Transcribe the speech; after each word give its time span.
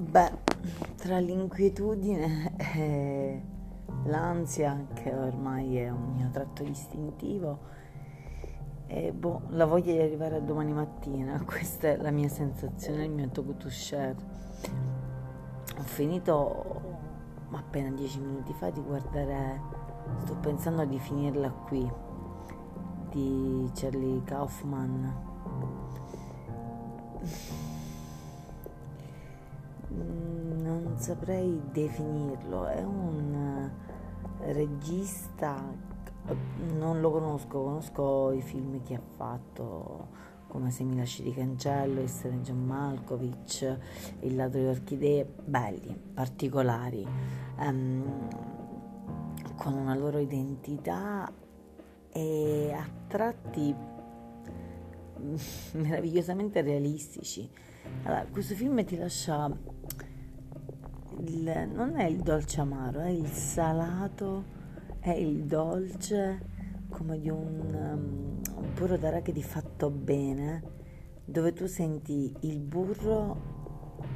Beh, 0.00 0.32
tra 0.96 1.18
l'inquietudine 1.18 2.56
e 2.56 3.42
l'ansia, 4.04 4.86
che 4.94 5.14
ormai 5.14 5.76
è 5.76 5.90
un 5.90 6.14
mio 6.14 6.30
tratto 6.30 6.62
distintivo, 6.62 7.58
e 8.86 9.12
boh, 9.12 9.42
la 9.48 9.66
voglia 9.66 9.92
di 9.92 10.00
arrivare 10.00 10.36
a 10.36 10.40
domani 10.40 10.72
mattina, 10.72 11.38
questa 11.44 11.88
è 11.88 11.96
la 11.98 12.10
mia 12.10 12.30
sensazione, 12.30 13.04
il 13.04 13.10
mio 13.10 13.28
to 13.28 13.42
to 13.58 13.68
share. 13.68 14.16
Ho 15.76 15.82
finito 15.82 16.80
appena 17.50 17.90
dieci 17.90 18.20
minuti 18.20 18.54
fa 18.54 18.70
di 18.70 18.80
guardare, 18.80 19.60
sto 20.24 20.34
pensando 20.36 20.82
di 20.86 20.98
finirla 20.98 21.50
qui, 21.50 21.86
di 23.10 23.70
Charlie 23.74 24.24
Kaufman 24.24 25.29
saprei 31.10 31.60
definirlo, 31.72 32.66
è 32.66 32.84
un 32.84 33.68
regista, 34.42 35.60
non 36.76 37.00
lo 37.00 37.10
conosco, 37.10 37.62
conosco 37.62 38.30
i 38.30 38.40
film 38.40 38.80
che 38.84 38.94
ha 38.94 39.02
fatto 39.16 40.28
come 40.46 40.70
Se 40.70 40.84
mi 40.84 40.96
lasci 40.96 41.24
di 41.24 41.32
cancello, 41.32 42.00
Essere 42.00 42.40
John 42.42 42.64
Malkovich, 42.64 43.78
Il 44.20 44.36
ladro 44.36 44.60
di 44.60 44.66
orchidee, 44.66 45.26
belli, 45.44 46.00
particolari, 46.14 47.04
um, 47.58 48.28
con 49.56 49.74
una 49.74 49.96
loro 49.96 50.18
identità 50.18 51.28
e 52.12 52.72
a 52.72 52.88
tratti 53.08 53.74
meravigliosamente 55.74 56.62
realistici. 56.62 57.50
Allora, 58.04 58.24
questo 58.30 58.54
film 58.54 58.84
ti 58.84 58.96
lascia 58.96 59.50
il, 61.26 61.68
non 61.72 61.96
è 61.96 62.04
il 62.04 62.20
dolce 62.20 62.60
amaro, 62.60 63.00
è 63.00 63.08
il 63.08 63.28
salato, 63.28 64.44
è 65.00 65.10
il 65.10 65.44
dolce 65.44 66.48
come 66.88 67.18
di 67.18 67.30
un, 67.30 67.72
um, 67.72 68.40
un 68.56 68.74
burro 68.74 68.96
d'arachidi 68.96 69.42
fatto 69.42 69.90
bene, 69.90 70.62
dove 71.24 71.52
tu 71.52 71.66
senti 71.66 72.34
il 72.40 72.58
burro 72.58 73.58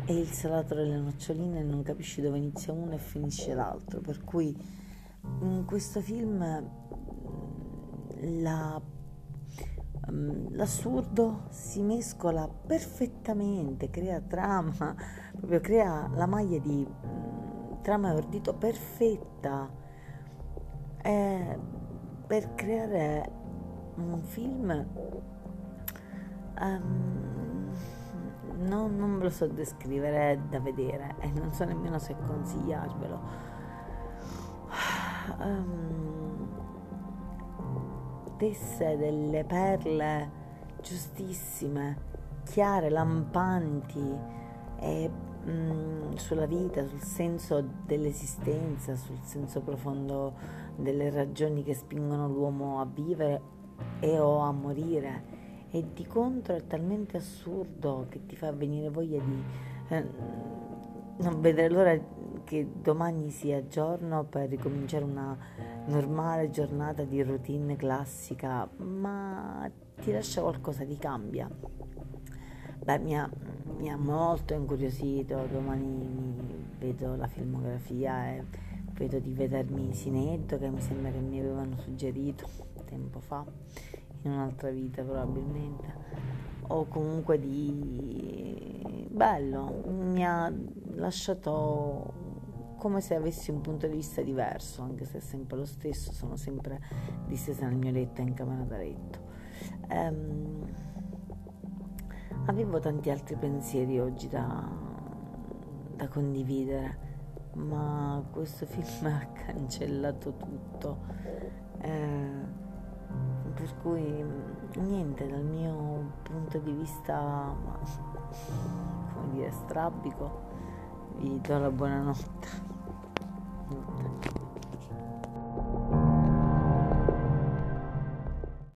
e 0.06 0.18
il 0.18 0.28
salato 0.28 0.74
delle 0.74 0.98
noccioline 0.98 1.60
e 1.60 1.62
non 1.62 1.82
capisci 1.82 2.20
dove 2.20 2.38
inizia 2.38 2.72
uno 2.72 2.92
e 2.92 2.98
finisce 2.98 3.54
l'altro. 3.54 4.00
Per 4.00 4.22
cui 4.24 4.54
in 5.40 5.64
questo 5.64 6.00
film 6.00 6.42
la 8.20 8.80
l'assurdo 10.08 11.46
si 11.50 11.82
mescola 11.82 12.48
perfettamente, 12.48 13.90
crea 13.90 14.20
trama, 14.20 14.94
proprio 15.36 15.60
crea 15.60 16.10
la 16.14 16.26
maglia 16.26 16.58
di 16.58 16.86
um, 17.02 17.80
trama 17.82 18.10
e 18.10 18.14
ordito 18.14 18.54
perfetta 18.54 19.70
eh, 21.02 21.58
per 22.26 22.54
creare 22.54 23.30
un 23.96 24.22
film 24.22 24.86
um, 26.58 27.72
non, 28.56 28.96
non 28.96 29.18
ve 29.18 29.24
lo 29.24 29.30
so 29.30 29.46
descrivere, 29.46 30.32
è 30.32 30.38
da 30.38 30.60
vedere 30.60 31.16
e 31.20 31.30
non 31.30 31.52
so 31.52 31.64
nemmeno 31.64 31.98
se 31.98 32.14
consigliarvelo. 32.26 33.20
Um, 35.38 36.13
tesse 38.44 38.98
delle 38.98 39.42
perle 39.44 40.30
giustissime, 40.82 41.96
chiare, 42.44 42.90
lampanti 42.90 44.14
e, 44.80 45.08
mh, 45.08 45.50
mm, 45.50 46.14
sulla 46.16 46.44
vita, 46.44 46.84
sul 46.84 47.00
senso 47.00 47.64
dell'esistenza, 47.86 48.96
sul 48.96 49.18
senso 49.22 49.62
profondo 49.62 50.34
delle 50.76 51.08
ragioni 51.08 51.62
che 51.62 51.72
spingono 51.72 52.28
l'uomo 52.28 52.82
a 52.82 52.84
vivere 52.84 53.40
e 54.00 54.18
o 54.18 54.40
a 54.40 54.52
morire. 54.52 55.32
E 55.70 55.82
di 55.94 56.06
contro 56.06 56.54
è 56.54 56.66
talmente 56.66 57.16
assurdo 57.16 58.06
che 58.10 58.26
ti 58.26 58.36
fa 58.36 58.52
venire 58.52 58.90
voglia 58.90 59.20
di 59.20 59.42
eh, 59.88 60.06
non 61.18 61.40
vedere 61.40 61.68
l'ora 61.72 61.98
che 62.44 62.68
domani 62.80 63.30
sia 63.30 63.66
giorno 63.66 64.24
per 64.24 64.48
ricominciare 64.48 65.04
una 65.04 65.36
normale 65.86 66.50
giornata 66.50 67.04
di 67.04 67.22
routine 67.22 67.76
classica, 67.76 68.68
ma 68.78 69.70
ti 70.00 70.12
lascia 70.12 70.42
qualcosa, 70.42 70.84
ti 70.84 70.96
cambia. 70.96 71.48
Beh, 72.84 72.98
mi 72.98 73.18
ha, 73.18 73.30
mi 73.78 73.90
ha 73.90 73.96
molto 73.96 74.54
incuriosito, 74.54 75.46
domani 75.50 76.66
vedo 76.78 77.16
la 77.16 77.26
filmografia 77.26 78.34
e 78.34 78.44
vedo 78.92 79.18
di 79.18 79.32
vedermi 79.32 79.94
Sinetto 79.94 80.58
che 80.58 80.68
mi 80.68 80.80
sembra 80.80 81.10
che 81.10 81.18
mi 81.18 81.40
avevano 81.40 81.76
suggerito 81.78 82.46
tempo 82.84 83.20
fa, 83.20 83.44
in 84.22 84.30
un'altra 84.30 84.70
vita 84.70 85.02
probabilmente, 85.02 85.92
o 86.68 86.86
comunque 86.86 87.38
di 87.38 89.06
bello, 89.10 89.82
mi 89.86 90.24
ha 90.24 90.52
lasciato 90.94 92.34
come 92.76 93.00
se 93.00 93.14
avessi 93.14 93.50
un 93.50 93.60
punto 93.62 93.86
di 93.86 93.96
vista 93.96 94.20
diverso, 94.20 94.82
anche 94.82 95.04
se 95.06 95.16
è 95.16 95.20
sempre 95.20 95.56
lo 95.56 95.64
stesso, 95.64 96.12
sono 96.12 96.36
sempre 96.36 96.80
distesa 97.26 97.66
nel 97.66 97.76
mio 97.76 97.90
letto 97.90 98.20
in 98.20 98.34
camera 98.34 98.62
da 98.64 98.76
letto. 98.76 99.18
Um, 99.88 100.68
avevo 102.46 102.78
tanti 102.80 103.08
altri 103.08 103.36
pensieri 103.36 103.98
oggi 103.98 104.28
da, 104.28 104.68
da 105.96 106.08
condividere, 106.08 106.98
ma 107.54 108.22
questo 108.30 108.66
film 108.66 109.06
ha 109.10 109.28
cancellato 109.32 110.36
tutto. 110.36 110.98
Eh, 111.78 112.62
per 113.54 113.76
cui 113.80 114.24
niente, 114.76 115.28
dal 115.28 115.44
mio 115.44 116.12
punto 116.22 116.58
di 116.58 116.72
vista, 116.72 117.54
come 119.14 119.32
dire, 119.32 119.50
strabico, 119.52 120.52
vi 121.18 121.40
do 121.40 121.58
la 121.58 121.70
buonanotte. 121.70 122.72
嗯。 123.70 124.43